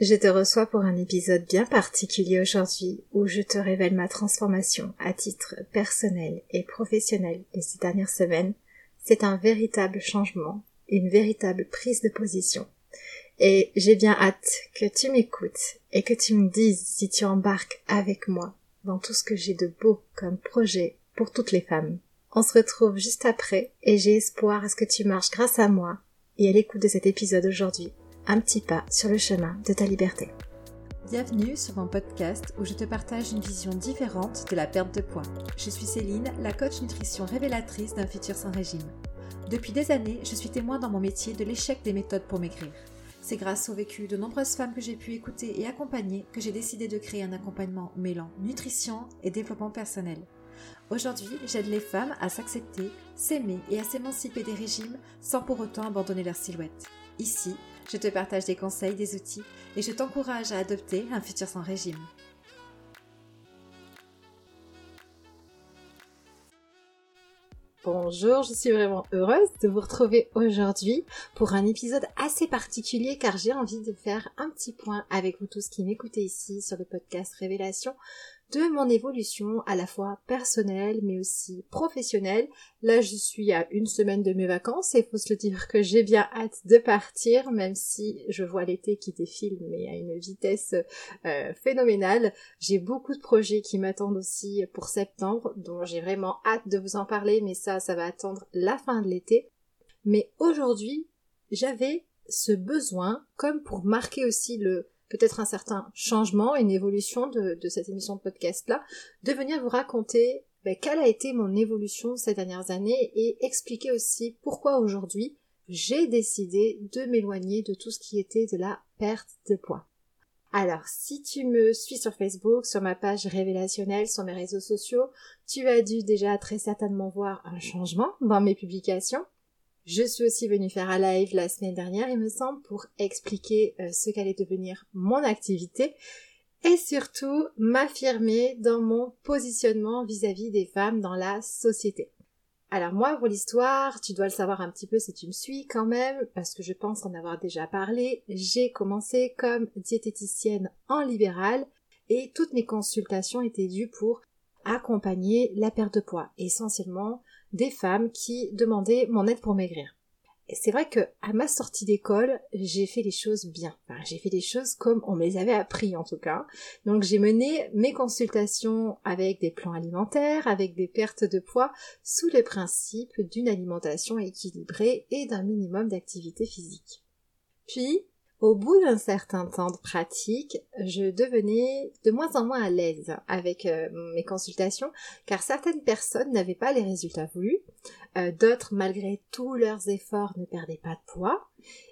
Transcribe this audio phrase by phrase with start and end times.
[0.00, 4.94] Je te reçois pour un épisode bien particulier aujourd'hui où je te révèle ma transformation
[4.98, 8.54] à titre personnel et professionnel de ces dernières semaines.
[9.04, 12.66] C'est un véritable changement, une véritable prise de position.
[13.40, 17.82] Et j'ai bien hâte que tu m'écoutes et que tu me dises si tu embarques
[17.86, 18.54] avec moi
[18.84, 21.98] dans tout ce que j'ai de beau comme projet pour toutes les femmes.
[22.32, 25.68] On se retrouve juste après et j'ai espoir à ce que tu marches grâce à
[25.68, 25.98] moi
[26.38, 27.92] et à l'écoute de cet épisode aujourd'hui
[28.26, 30.30] un petit pas sur le chemin de ta liberté.
[31.10, 35.00] Bienvenue sur mon podcast où je te partage une vision différente de la perte de
[35.00, 35.22] poids.
[35.56, 38.88] Je suis Céline, la coach nutrition révélatrice d'un futur sans régime.
[39.50, 42.72] Depuis des années, je suis témoin dans mon métier de l'échec des méthodes pour maigrir.
[43.20, 46.52] C'est grâce au vécu de nombreuses femmes que j'ai pu écouter et accompagner que j'ai
[46.52, 50.18] décidé de créer un accompagnement mêlant nutrition et développement personnel.
[50.90, 55.82] Aujourd'hui, j'aide les femmes à s'accepter, s'aimer et à s'émanciper des régimes sans pour autant
[55.82, 56.88] abandonner leur silhouette.
[57.20, 57.54] Ici,
[57.92, 59.42] je te partage des conseils, des outils
[59.76, 61.98] et je t'encourage à adopter un futur sans régime.
[67.84, 71.04] Bonjour, je suis vraiment heureuse de vous retrouver aujourd'hui
[71.34, 75.46] pour un épisode assez particulier car j'ai envie de faire un petit point avec vous
[75.46, 77.94] tous qui m'écoutez ici sur le podcast Révélation
[78.52, 82.48] de mon évolution à la fois personnelle mais aussi professionnelle.
[82.82, 85.82] Là, je suis à une semaine de mes vacances et faut se le dire que
[85.82, 90.18] j'ai bien hâte de partir, même si je vois l'été qui défile mais à une
[90.18, 90.74] vitesse
[91.24, 92.32] euh, phénoménale.
[92.58, 96.96] J'ai beaucoup de projets qui m'attendent aussi pour septembre, dont j'ai vraiment hâte de vous
[96.96, 99.50] en parler, mais ça, ça va attendre la fin de l'été.
[100.04, 101.06] Mais aujourd'hui,
[101.50, 107.58] j'avais ce besoin, comme pour marquer aussi le peut-être un certain changement, une évolution de,
[107.68, 108.82] cette émission de podcast-là,
[109.24, 113.92] de venir vous raconter ben, quelle a été mon évolution ces dernières années et expliquer
[113.92, 115.36] aussi pourquoi aujourd'hui
[115.68, 119.86] j'ai décidé de m'éloigner de tout ce qui était de la perte de poids.
[120.52, 125.10] Alors, si tu me suis sur Facebook, sur ma page révélationnelle, sur mes réseaux sociaux,
[125.46, 129.24] tu as dû déjà très certainement voir un changement dans mes publications.
[129.86, 133.74] Je suis aussi venue faire un live la semaine dernière, il me semble, pour expliquer
[133.80, 135.94] euh, ce qu'allait devenir mon activité
[136.64, 142.10] et surtout m'affirmer dans mon positionnement vis-à-vis des femmes dans la société.
[142.70, 145.66] Alors moi, pour l'histoire, tu dois le savoir un petit peu si tu me suis
[145.66, 151.00] quand même, parce que je pense en avoir déjà parlé, j'ai commencé comme diététicienne en
[151.00, 151.66] libéral
[152.08, 154.20] et toutes mes consultations étaient dues pour
[154.64, 159.96] accompagner la perte de poids, essentiellement des femmes qui demandaient mon aide pour maigrir.
[160.50, 163.72] Et c'est vrai que à ma sortie d'école, j'ai fait les choses bien.
[164.04, 166.44] j'ai fait les choses comme on me les avait appris en tout cas.
[166.84, 171.70] Donc j'ai mené mes consultations avec des plans alimentaires, avec des pertes de poids,
[172.02, 177.04] sous le principe d'une alimentation équilibrée et d'un minimum d'activité physique.
[177.68, 178.04] Puis,
[178.40, 183.14] au bout d'un certain temps de pratique, je devenais de moins en moins à l'aise
[183.28, 184.90] avec euh, mes consultations
[185.26, 187.58] car certaines personnes n'avaient pas les résultats voulus,
[188.16, 191.48] euh, d'autres malgré tous leurs efforts ne perdaient pas de poids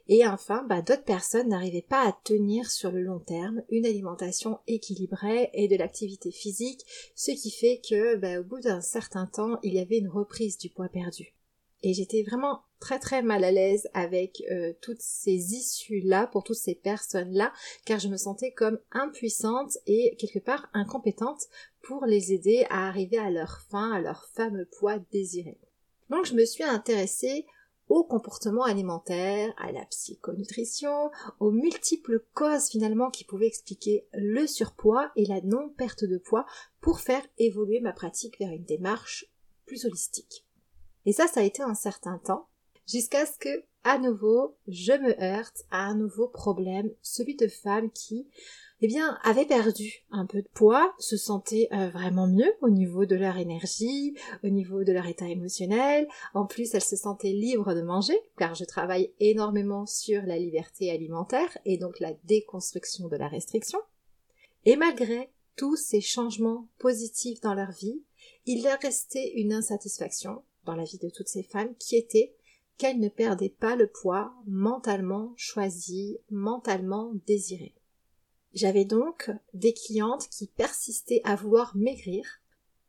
[0.08, 4.58] et enfin bah, d'autres personnes n'arrivaient pas à tenir sur le long terme une alimentation
[4.66, 6.80] équilibrée et de l'activité physique,
[7.14, 10.56] ce qui fait que bah, au bout d'un certain temps il y avait une reprise
[10.56, 11.34] du poids perdu.
[11.82, 16.56] Et j'étais vraiment très très mal à l'aise avec euh, toutes ces issues-là pour toutes
[16.56, 17.52] ces personnes-là,
[17.84, 21.42] car je me sentais comme impuissante et quelque part incompétente
[21.82, 25.58] pour les aider à arriver à leur fin, à leur fameux poids désiré.
[26.10, 27.46] Donc je me suis intéressée
[27.88, 31.10] au comportement alimentaire, à la psychonutrition,
[31.40, 36.44] aux multiples causes finalement qui pouvaient expliquer le surpoids et la non-perte de poids
[36.80, 39.26] pour faire évoluer ma pratique vers une démarche
[39.64, 40.47] plus holistique.
[41.08, 42.48] Et ça, ça a été un certain temps,
[42.86, 47.90] jusqu'à ce que, à nouveau, je me heurte à un nouveau problème, celui de femmes
[47.92, 48.28] qui,
[48.82, 53.06] eh bien, avaient perdu un peu de poids, se sentaient euh, vraiment mieux au niveau
[53.06, 56.06] de leur énergie, au niveau de leur état émotionnel.
[56.34, 60.90] En plus, elles se sentaient libres de manger, car je travaille énormément sur la liberté
[60.90, 63.78] alimentaire et donc la déconstruction de la restriction.
[64.66, 68.02] Et malgré tous ces changements positifs dans leur vie,
[68.44, 72.34] il leur restait une insatisfaction dans la vie de toutes ces femmes qui était
[72.76, 77.74] qu'elles ne perdaient pas le poids mentalement choisi, mentalement désiré.
[78.54, 82.24] J'avais donc des clientes qui persistaient à vouloir maigrir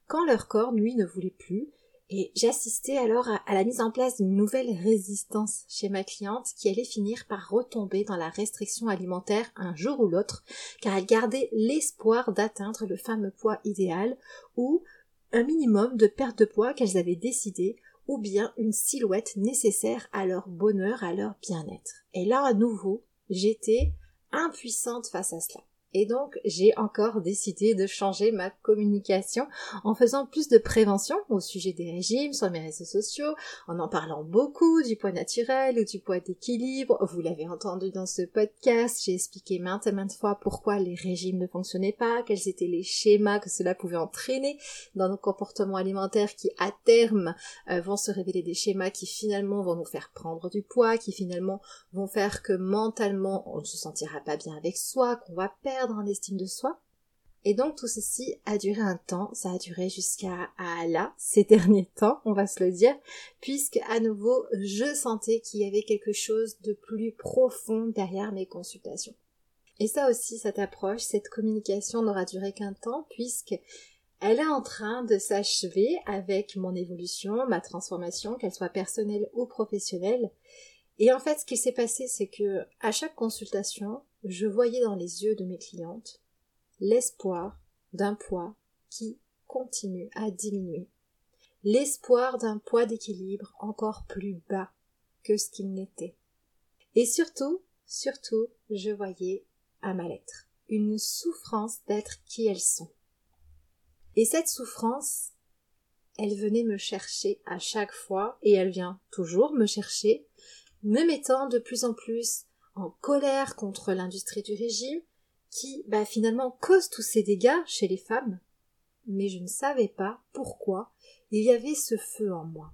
[0.07, 1.69] quand leur corps, lui, ne voulait plus,
[2.10, 6.68] et j'assistais alors à, la mise en place d'une nouvelle résistance chez ma cliente qui
[6.68, 10.44] allait finir par retomber dans la restriction alimentaire un jour ou l'autre,
[10.81, 14.18] car elle gardait l'espoir d'atteindre le fameux poids idéal
[14.57, 14.83] ou
[15.31, 17.75] un minimum de perte de poids qu'elles avaient décidé
[18.07, 22.05] ou bien une silhouette nécessaire à leur bonheur, à leur bien-être.
[22.13, 23.93] Et là, à nouveau, j'étais
[24.31, 25.63] impuissante face à cela.
[25.94, 29.47] Et donc, j'ai encore décidé de changer ma communication
[29.83, 33.33] en faisant plus de prévention au sujet des régimes sur mes réseaux sociaux,
[33.68, 37.03] en en parlant beaucoup du poids naturel ou du poids d'équilibre.
[37.12, 41.39] Vous l'avez entendu dans ce podcast, j'ai expliqué maintes et maintes fois pourquoi les régimes
[41.39, 44.59] ne fonctionnaient pas, quels étaient les schémas que cela pouvait entraîner
[44.94, 47.33] dans nos comportements alimentaires qui, à terme,
[47.71, 51.12] euh, vont se révéler des schémas qui finalement vont nous faire prendre du poids, qui
[51.12, 51.62] finalement
[51.94, 55.78] vont faire que mentalement on ne se sentira pas bien avec soi, qu'on va perdre
[55.87, 56.79] en estime de soi.
[57.45, 60.49] Et donc tout ceci a duré un temps, ça a duré jusqu'à
[60.87, 62.95] là, ces derniers temps, on va se le dire,
[63.39, 68.45] puisque à nouveau je sentais qu'il y avait quelque chose de plus profond derrière mes
[68.45, 69.15] consultations.
[69.79, 73.55] Et ça aussi, cette approche, cette communication n'aura duré qu'un temps, puisque
[74.19, 79.45] elle est en train de s'achever avec mon évolution, ma transformation, qu'elle soit personnelle ou
[79.45, 80.29] professionnelle.
[80.97, 84.95] Et en fait, ce qui s'est passé, c'est que à chaque consultation, je voyais dans
[84.95, 86.21] les yeux de mes clientes
[86.80, 87.60] l'espoir
[87.94, 88.56] d'un poids
[88.89, 90.88] qui continue à diminuer,
[91.63, 94.71] l'espoir d'un poids d'équilibre encore plus bas
[95.24, 96.16] que ce qu'il n'était.
[96.95, 99.45] Et surtout, surtout, je voyais
[99.81, 102.92] un mal-être, une souffrance d'être qui elles sont.
[104.16, 105.31] Et cette souffrance,
[106.18, 110.27] elle venait me chercher à chaque fois, et elle vient toujours me chercher,
[110.83, 112.45] me mettant de plus en plus
[112.79, 115.01] en colère contre l'industrie du régime,
[115.49, 118.39] qui bah, finalement cause tous ces dégâts chez les femmes.
[119.07, 120.91] Mais je ne savais pas pourquoi
[121.31, 122.71] il y avait ce feu en moi.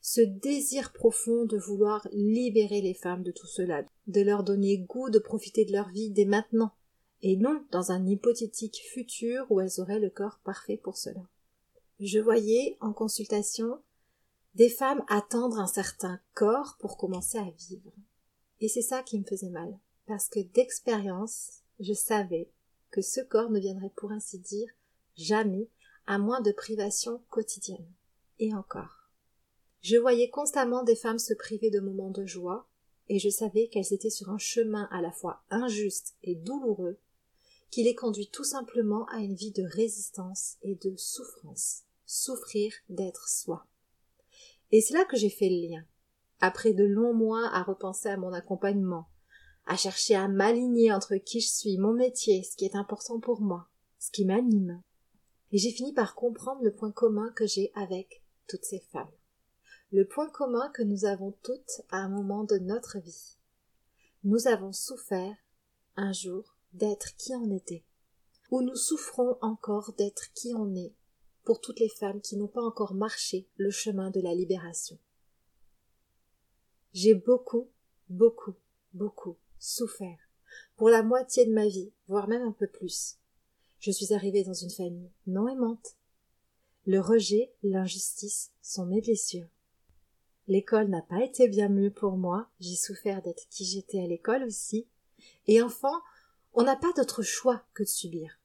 [0.00, 5.10] Ce désir profond de vouloir libérer les femmes de tout cela, de leur donner goût
[5.10, 6.72] de profiter de leur vie dès maintenant,
[7.22, 11.22] et non dans un hypothétique futur où elles auraient le corps parfait pour cela.
[12.00, 13.80] Je voyais, en consultation,
[14.56, 17.92] des femmes attendre un certain corps pour commencer à vivre.
[18.62, 19.76] Et c'est ça qui me faisait mal.
[20.06, 22.48] Parce que d'expérience, je savais
[22.92, 24.70] que ce corps ne viendrait pour ainsi dire
[25.16, 25.68] jamais
[26.06, 27.86] à moins de privation quotidienne.
[28.38, 29.10] Et encore.
[29.80, 32.68] Je voyais constamment des femmes se priver de moments de joie,
[33.08, 36.98] et je savais qu'elles étaient sur un chemin à la fois injuste et douloureux,
[37.70, 41.82] qui les conduit tout simplement à une vie de résistance et de souffrance.
[42.06, 43.66] Souffrir d'être soi.
[44.70, 45.84] Et c'est là que j'ai fait le lien
[46.42, 49.06] après de longs mois à repenser à mon accompagnement,
[49.64, 53.40] à chercher à m'aligner entre qui je suis, mon métier, ce qui est important pour
[53.40, 53.68] moi,
[54.00, 54.82] ce qui m'anime.
[55.52, 59.12] Et j'ai fini par comprendre le point commun que j'ai avec toutes ces femmes.
[59.92, 63.38] Le point commun que nous avons toutes à un moment de notre vie.
[64.24, 65.36] Nous avons souffert
[65.94, 67.84] un jour d'être qui on était,
[68.50, 70.92] ou nous souffrons encore d'être qui on est
[71.44, 74.98] pour toutes les femmes qui n'ont pas encore marché le chemin de la libération.
[76.92, 77.68] J'ai beaucoup,
[78.08, 78.54] beaucoup,
[78.92, 80.18] beaucoup souffert.
[80.76, 83.16] Pour la moitié de ma vie, voire même un peu plus.
[83.80, 85.96] Je suis arrivée dans une famille non aimante.
[86.84, 89.48] Le rejet, l'injustice sont mes blessures.
[90.48, 94.42] L'école n'a pas été bien mieux pour moi, j'ai souffert d'être qui j'étais à l'école
[94.42, 94.86] aussi.
[95.46, 96.02] Et enfin,
[96.52, 98.38] on n'a pas d'autre choix que de subir.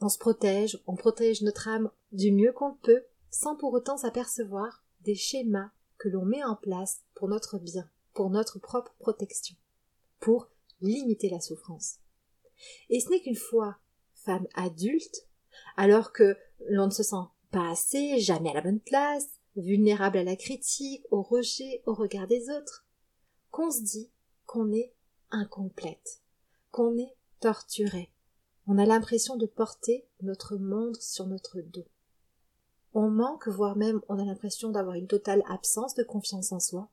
[0.00, 4.84] On se protège, on protège notre âme du mieux qu'on peut, sans pour autant s'apercevoir
[5.00, 5.70] des schémas
[6.00, 9.54] que l'on met en place pour notre bien, pour notre propre protection,
[10.18, 10.48] pour
[10.80, 11.98] limiter la souffrance.
[12.88, 13.76] Et ce n'est qu'une fois
[14.14, 15.28] femme adulte,
[15.76, 16.36] alors que
[16.68, 21.04] l'on ne se sent pas assez, jamais à la bonne place, vulnérable à la critique,
[21.10, 22.86] au rejet, au regard des autres,
[23.50, 24.10] qu'on se dit
[24.46, 24.94] qu'on est
[25.30, 26.22] incomplète,
[26.70, 28.10] qu'on est torturé.
[28.66, 31.86] On a l'impression de porter notre monde sur notre dos.
[32.92, 36.88] On manque, voire même on a l'impression d'avoir une totale absence de confiance en soi.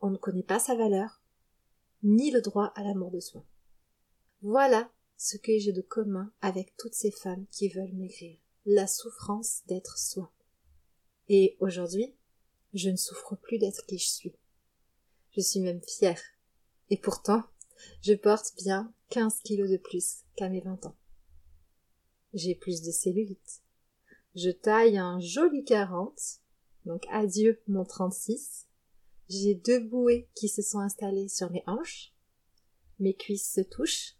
[0.00, 1.20] On ne connaît pas sa valeur,
[2.02, 3.44] ni le droit à l'amour de soi.
[4.42, 8.36] Voilà ce que j'ai de commun avec toutes ces femmes qui veulent maigrir,
[8.66, 10.32] la souffrance d'être soi.
[11.28, 12.12] Et aujourd'hui,
[12.74, 14.34] je ne souffre plus d'être qui je suis.
[15.30, 16.20] Je suis même fière.
[16.90, 17.44] Et pourtant,
[18.00, 20.96] je porte bien 15 kilos de plus qu'à mes 20 ans.
[22.34, 23.61] J'ai plus de cellulite.
[24.34, 26.18] Je taille un joli 40,
[26.86, 28.66] donc adieu mon 36.
[29.28, 32.14] J'ai deux bouées qui se sont installées sur mes hanches.
[32.98, 34.16] Mes cuisses se touchent.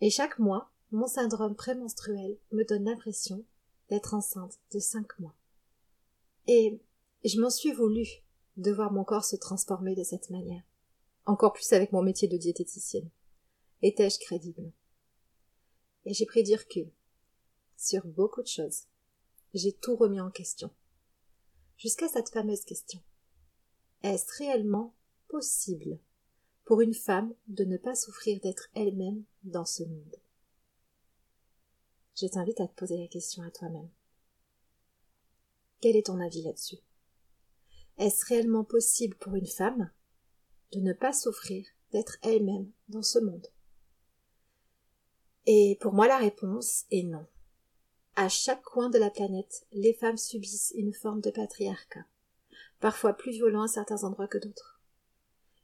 [0.00, 3.44] Et chaque mois, mon syndrome prémenstruel me donne l'impression
[3.88, 5.36] d'être enceinte de cinq mois.
[6.48, 6.80] Et
[7.24, 8.04] je m'en suis voulu
[8.56, 10.64] de voir mon corps se transformer de cette manière.
[11.24, 13.10] Encore plus avec mon métier de diététicienne.
[13.80, 14.72] Étais-je crédible?
[16.04, 16.90] Et j'ai pris du recul
[17.76, 18.89] sur beaucoup de choses
[19.54, 20.70] j'ai tout remis en question.
[21.76, 23.00] Jusqu'à cette fameuse question.
[24.02, 24.94] Est-ce réellement
[25.28, 25.98] possible
[26.64, 30.16] pour une femme de ne pas souffrir d'être elle-même dans ce monde?
[32.20, 33.90] Je t'invite à te poser la question à toi-même.
[35.80, 36.78] Quel est ton avis là-dessus?
[37.96, 39.90] Est-ce réellement possible pour une femme
[40.72, 43.46] de ne pas souffrir d'être elle-même dans ce monde?
[45.46, 47.26] Et pour moi la réponse est non.
[48.22, 52.04] À chaque coin de la planète, les femmes subissent une forme de patriarcat,
[52.78, 54.78] parfois plus violent à certains endroits que d'autres.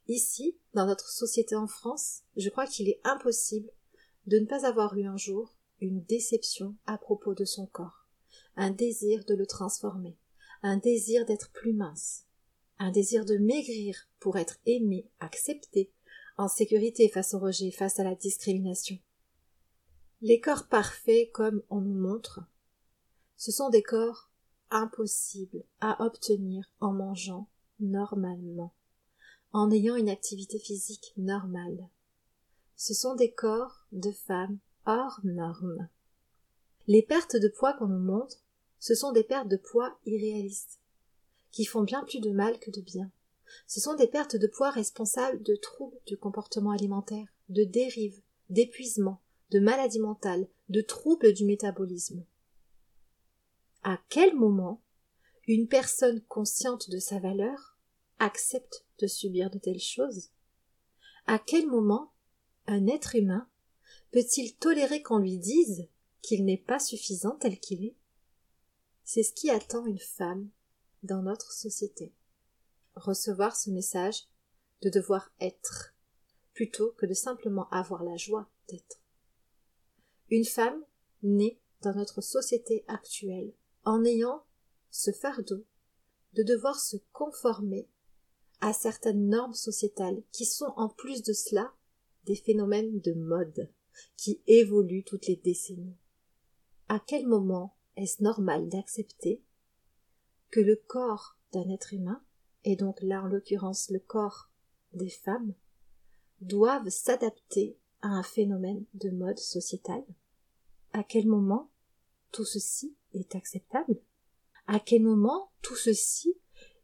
[0.07, 3.69] Ici, dans notre société en France, je crois qu'il est impossible
[4.25, 8.07] de ne pas avoir eu un jour une déception à propos de son corps,
[8.55, 10.17] un désir de le transformer,
[10.63, 12.25] un désir d'être plus mince,
[12.79, 15.91] un désir de maigrir pour être aimé, accepté,
[16.37, 18.97] en sécurité face au rejet, face à la discrimination.
[20.23, 22.39] Les corps parfaits comme on nous montre,
[23.35, 24.31] ce sont des corps
[24.71, 27.47] impossibles à obtenir en mangeant
[27.79, 28.73] normalement,
[29.53, 31.87] en ayant une activité physique normale.
[32.75, 34.57] Ce sont des corps de femmes
[34.87, 35.87] hors normes.
[36.87, 38.43] Les pertes de poids qu'on nous montre,
[38.79, 40.79] ce sont des pertes de poids irréalistes,
[41.51, 43.11] qui font bien plus de mal que de bien.
[43.67, 48.19] Ce sont des pertes de poids responsables de troubles du comportement alimentaire, de dérives,
[48.49, 52.25] d'épuisement, de maladies mentales, de troubles du métabolisme.
[53.83, 54.81] À quel moment
[55.47, 57.77] une personne consciente de sa valeur
[58.19, 60.29] accepte de subir de telles choses?
[61.25, 62.11] À quel moment
[62.67, 63.47] un être humain
[64.11, 65.87] peut-il tolérer qu'on lui dise
[66.21, 67.95] qu'il n'est pas suffisant tel qu'il est?
[69.05, 70.49] C'est ce qui attend une femme
[71.03, 72.13] dans notre société.
[72.95, 74.27] Recevoir ce message
[74.81, 75.95] de devoir être
[76.53, 79.01] plutôt que de simplement avoir la joie d'être.
[80.29, 80.83] Une femme
[81.23, 83.53] née dans notre société actuelle
[83.85, 84.43] en ayant
[84.91, 85.63] ce fardeau
[86.33, 87.87] de devoir se conformer
[88.59, 91.73] à certaines normes sociétales qui sont en plus de cela
[92.25, 93.69] des phénomènes de mode
[94.17, 95.95] qui évoluent toutes les décennies.
[96.89, 99.41] À quel moment est-ce normal d'accepter
[100.49, 102.21] que le corps d'un être humain,
[102.63, 104.49] et donc là en l'occurrence le corps
[104.93, 105.53] des femmes,
[106.41, 110.03] doivent s'adapter un phénomène de mode sociétal.
[110.93, 111.69] À quel moment
[112.31, 113.99] tout ceci est acceptable?
[114.67, 116.35] À quel moment tout ceci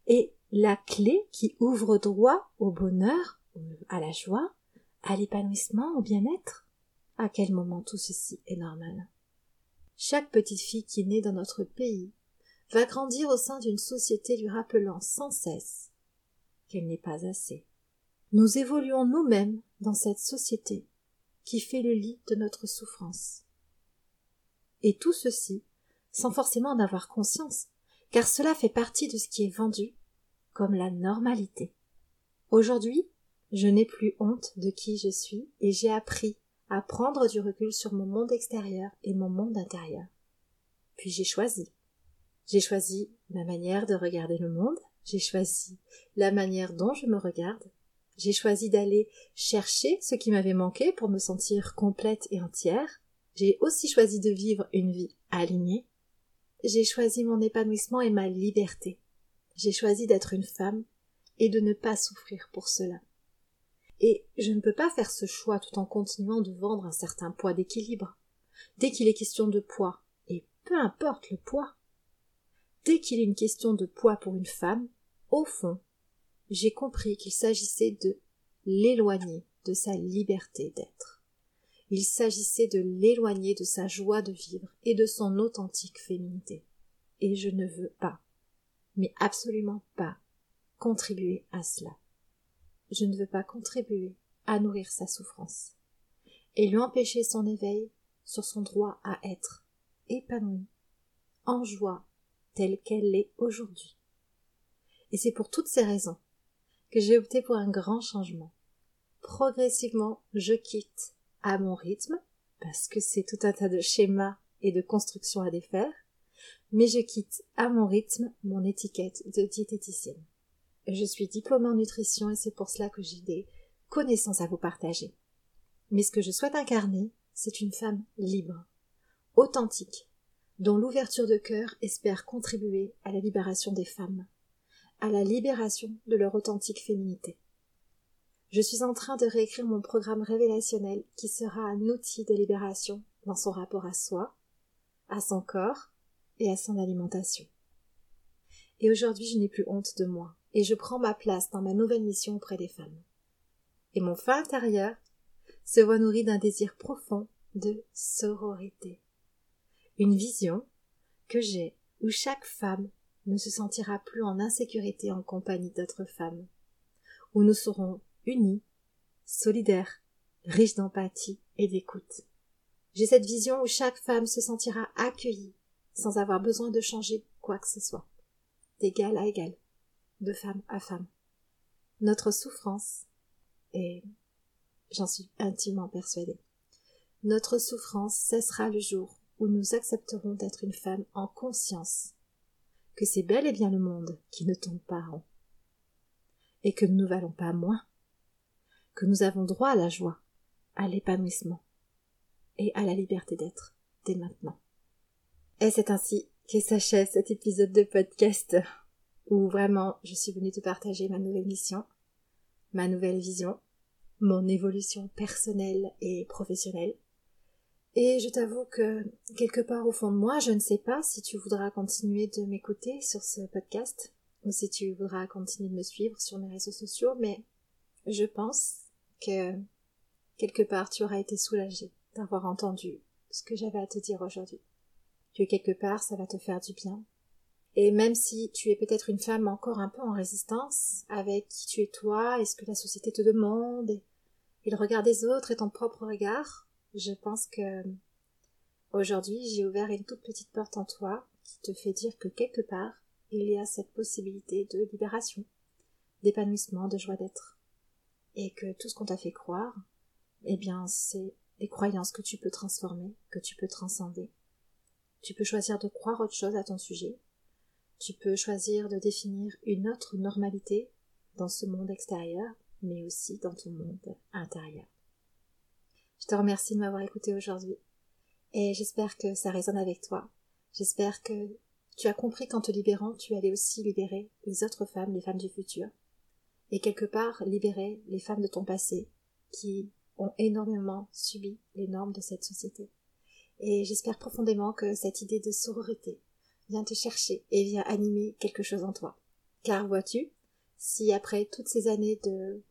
[0.06, 3.40] est la clé qui ouvre droit au bonheur,
[3.88, 4.54] à la joie,
[5.02, 6.66] à l'épanouissement, au bien-être?
[7.16, 9.08] À quel moment tout ceci est normal?
[9.96, 12.10] Chaque petite fille qui naît dans notre pays
[12.72, 15.92] va grandir au sein d'une société lui rappelant sans cesse
[16.68, 17.64] qu'elle n'est pas assez.
[18.32, 20.84] Nous évoluons nous-mêmes dans cette société
[21.44, 23.42] qui fait le lit de notre souffrance.
[24.82, 25.62] Et tout ceci
[26.14, 27.66] sans forcément en avoir conscience,
[28.12, 29.94] car cela fait partie de ce qui est vendu
[30.52, 31.74] comme la normalité.
[32.52, 33.08] Aujourd'hui,
[33.50, 36.38] je n'ai plus honte de qui je suis et j'ai appris
[36.70, 40.06] à prendre du recul sur mon monde extérieur et mon monde intérieur.
[40.96, 41.72] Puis j'ai choisi.
[42.46, 45.78] J'ai choisi ma manière de regarder le monde, j'ai choisi
[46.14, 47.64] la manière dont je me regarde,
[48.16, 53.00] j'ai choisi d'aller chercher ce qui m'avait manqué pour me sentir complète et entière,
[53.34, 55.86] j'ai aussi choisi de vivre une vie alignée,
[56.62, 58.98] j'ai choisi mon épanouissement et ma liberté,
[59.56, 60.84] j'ai choisi d'être une femme
[61.38, 63.00] et de ne pas souffrir pour cela.
[64.00, 67.30] Et je ne peux pas faire ce choix tout en continuant de vendre un certain
[67.30, 68.16] poids d'équilibre.
[68.78, 71.74] Dès qu'il est question de poids, et peu importe le poids,
[72.84, 74.88] dès qu'il est une question de poids pour une femme,
[75.30, 75.80] au fond,
[76.54, 78.18] j'ai compris qu'il s'agissait de
[78.64, 81.22] l'éloigner de sa liberté d'être.
[81.90, 86.64] Il s'agissait de l'éloigner de sa joie de vivre et de son authentique féminité.
[87.20, 88.20] Et je ne veux pas,
[88.96, 90.16] mais absolument pas,
[90.78, 91.96] contribuer à cela.
[92.90, 94.14] Je ne veux pas contribuer
[94.46, 95.72] à nourrir sa souffrance
[96.56, 97.90] et lui empêcher son éveil
[98.24, 99.64] sur son droit à être
[100.08, 100.66] épanoui,
[101.46, 102.04] en joie
[102.54, 103.96] telle qu'elle l'est aujourd'hui.
[105.10, 106.16] Et c'est pour toutes ces raisons
[106.94, 108.52] que j'ai opté pour un grand changement.
[109.20, 112.20] Progressivement, je quitte à mon rythme,
[112.60, 115.92] parce que c'est tout un tas de schémas et de constructions à défaire,
[116.70, 120.22] mais je quitte à mon rythme mon étiquette de diététicienne.
[120.86, 123.48] Je suis diplômée en nutrition et c'est pour cela que j'ai des
[123.88, 125.12] connaissances à vous partager.
[125.90, 128.66] Mais ce que je souhaite incarner, c'est une femme libre,
[129.34, 130.06] authentique,
[130.60, 134.26] dont l'ouverture de cœur espère contribuer à la libération des femmes,
[135.04, 137.36] à la libération de leur authentique féminité.
[138.48, 143.02] Je suis en train de réécrire mon programme révélationnel qui sera un outil de libération
[143.26, 144.34] dans son rapport à soi,
[145.10, 145.90] à son corps
[146.38, 147.44] et à son alimentation.
[148.80, 151.74] Et aujourd'hui je n'ai plus honte de moi et je prends ma place dans ma
[151.74, 153.02] nouvelle mission auprès des femmes.
[153.92, 154.96] et mon fin intérieur
[155.66, 159.02] se voit nourri d'un désir profond de sororité.
[159.98, 160.64] Une vision
[161.28, 162.88] que j'ai où chaque femme
[163.26, 166.46] ne se sentira plus en insécurité en compagnie d'autres femmes,
[167.34, 168.62] où nous serons unis,
[169.24, 170.02] solidaires,
[170.44, 172.22] riches d'empathie et d'écoute.
[172.94, 175.54] J'ai cette vision où chaque femme se sentira accueillie
[175.94, 178.06] sans avoir besoin de changer quoi que ce soit,
[178.80, 179.54] d'égal à égal,
[180.20, 181.06] de femme à femme.
[182.00, 183.06] Notre souffrance,
[183.72, 184.02] et
[184.90, 186.38] j'en suis intimement persuadée,
[187.22, 192.13] notre souffrance cessera le jour où nous accepterons d'être une femme en conscience
[192.96, 195.22] que c'est bel et bien le monde qui ne tombe pas rond,
[196.62, 197.82] et que nous ne valons pas moins,
[198.94, 200.20] que nous avons droit à la joie,
[200.76, 201.62] à l'épanouissement
[202.58, 203.74] et à la liberté d'être
[204.04, 204.58] dès maintenant.
[205.60, 208.56] Et c'est ainsi que s'achève cet épisode de podcast
[209.26, 211.84] où vraiment je suis venue te partager ma nouvelle mission,
[212.72, 213.58] ma nouvelle vision,
[214.20, 216.94] mon évolution personnelle et professionnelle,
[217.96, 219.04] et je t'avoue que
[219.36, 222.42] quelque part au fond de moi, je ne sais pas si tu voudras continuer de
[222.42, 224.12] m'écouter sur ce podcast
[224.44, 227.42] ou si tu voudras continuer de me suivre sur mes réseaux sociaux, mais
[228.06, 228.78] je pense
[229.20, 229.52] que
[230.36, 234.60] quelque part tu auras été soulagé d'avoir entendu ce que j'avais à te dire aujourd'hui.
[235.36, 237.02] Que quelque part ça va te faire du bien.
[237.76, 241.66] Et même si tu es peut-être une femme encore un peu en résistance avec qui
[241.66, 244.02] tu es toi et ce que la société te demande et,
[244.64, 246.63] et le regard des autres et ton propre regard,
[246.94, 247.84] je pense que
[248.92, 252.62] aujourd'hui j'ai ouvert une toute petite porte en toi qui te fait dire que quelque
[252.62, 252.92] part
[253.30, 255.44] il y a cette possibilité de libération,
[256.22, 257.58] d'épanouissement, de joie d'être.
[258.36, 259.74] Et que tout ce qu'on t'a fait croire,
[260.44, 264.30] eh bien c'est des croyances que tu peux transformer, que tu peux transcender.
[265.22, 267.18] Tu peux choisir de croire autre chose à ton sujet.
[267.98, 270.90] Tu peux choisir de définir une autre normalité
[271.36, 274.86] dans ce monde extérieur, mais aussi dans ton monde intérieur.
[276.20, 277.76] Je te remercie de m'avoir écouté aujourd'hui.
[278.52, 280.28] Et j'espère que ça résonne avec toi.
[280.72, 281.48] J'espère que
[281.96, 285.38] tu as compris qu'en te libérant, tu allais aussi libérer les autres femmes, les femmes
[285.38, 285.88] du futur.
[286.70, 289.08] Et quelque part, libérer les femmes de ton passé
[289.52, 292.88] qui ont énormément subi les normes de cette société.
[293.60, 296.18] Et j'espère profondément que cette idée de sororité
[296.68, 299.16] vient te chercher et vient animer quelque chose en toi.
[299.62, 300.30] Car vois-tu,
[300.78, 302.62] si après toutes ces années de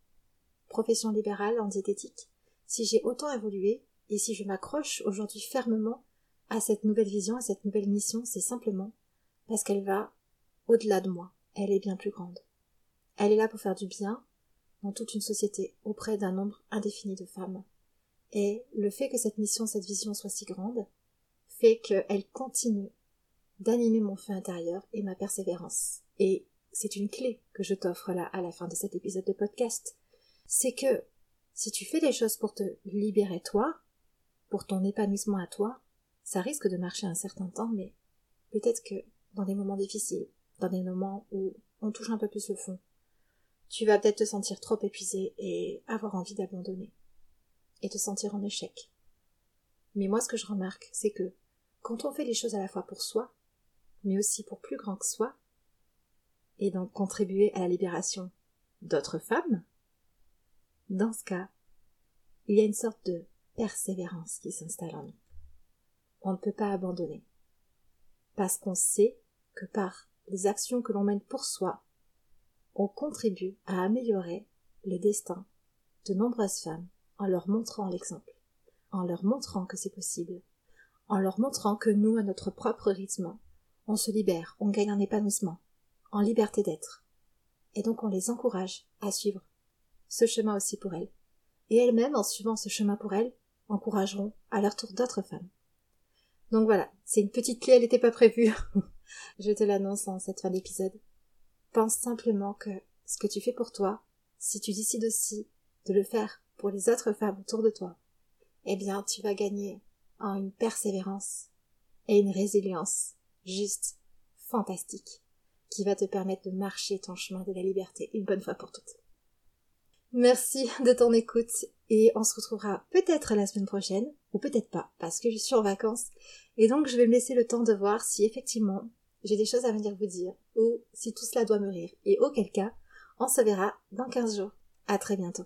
[0.70, 2.30] profession libérale en diététique,
[2.74, 6.04] si j'ai autant évolué et si je m'accroche aujourd'hui fermement
[6.50, 8.92] à cette nouvelle vision, à cette nouvelle mission, c'est simplement
[9.48, 10.12] parce qu'elle va
[10.68, 11.32] au-delà de moi.
[11.54, 12.40] Elle est bien plus grande.
[13.18, 14.24] Elle est là pour faire du bien
[14.82, 17.64] dans toute une société auprès d'un nombre indéfini de femmes.
[18.32, 20.88] Et le fait que cette mission, cette vision soit si grande,
[21.50, 22.90] fait qu'elle continue
[23.60, 26.00] d'animer mon feu intérieur et ma persévérance.
[26.18, 29.34] Et c'est une clé que je t'offre là à la fin de cet épisode de
[29.34, 29.96] podcast.
[30.48, 31.04] C'est que
[31.54, 33.76] si tu fais les choses pour te libérer toi,
[34.50, 35.80] pour ton épanouissement à toi,
[36.24, 37.94] ça risque de marcher un certain temps, mais
[38.52, 38.96] peut-être que
[39.34, 40.28] dans des moments difficiles,
[40.60, 42.80] dans des moments où on touche un peu plus le fond,
[43.70, 46.92] tu vas peut-être te sentir trop épuisé et avoir envie d'abandonner,
[47.82, 48.92] et te sentir en échec.
[49.96, 51.34] Mais moi, ce que je remarque, c'est que
[51.82, 53.34] quand on fait les choses à la fois pour soi,
[54.04, 55.36] mais aussi pour plus grand que soi,
[56.60, 58.32] et donc contribuer à la libération
[58.82, 59.64] d'autres femmes,
[60.94, 61.50] dans ce cas,
[62.48, 63.26] il y a une sorte de
[63.56, 65.16] persévérance qui s'installe en nous.
[66.22, 67.24] On ne peut pas abandonner.
[68.36, 69.18] Parce qu'on sait
[69.56, 71.84] que par les actions que l'on mène pour soi,
[72.76, 74.48] on contribue à améliorer
[74.86, 75.46] le destin
[76.06, 78.34] de nombreuses femmes en leur montrant l'exemple,
[78.92, 80.42] en leur montrant que c'est possible,
[81.08, 83.38] en leur montrant que nous, à notre propre rythme,
[83.88, 85.60] on se libère, on gagne en épanouissement,
[86.12, 87.04] en liberté d'être.
[87.76, 89.44] Et donc on les encourage à suivre
[90.08, 91.10] ce chemin aussi pour elles.
[91.70, 93.34] Et elles-mêmes, en suivant ce chemin pour elles,
[93.70, 95.48] encourageront à leur tour d'autres femmes.
[96.52, 98.54] Donc voilà, c'est une petite clé, elle n'était pas prévue.
[99.40, 100.94] Je te l'annonce en cette fin d'épisode.
[101.72, 102.70] Pense simplement que
[103.06, 104.04] ce que tu fais pour toi,
[104.38, 105.48] si tu décides aussi
[105.86, 107.98] de le faire pour les autres femmes autour de toi,
[108.66, 109.82] eh bien tu vas gagner
[110.20, 111.48] en une persévérance
[112.08, 113.14] et une résilience
[113.46, 113.98] juste
[114.38, 115.22] fantastique
[115.70, 118.72] qui va te permettre de marcher ton chemin de la liberté une bonne fois pour
[118.72, 119.03] toutes.
[120.16, 124.92] Merci de ton écoute et on se retrouvera peut-être la semaine prochaine ou peut-être pas
[125.00, 126.06] parce que je suis en vacances
[126.56, 128.88] et donc je vais me laisser le temps de voir si effectivement
[129.24, 132.52] j'ai des choses à venir vous dire ou si tout cela doit mûrir et auquel
[132.52, 132.74] cas
[133.20, 134.52] on se verra dans 15 jours.
[134.86, 135.46] À très bientôt.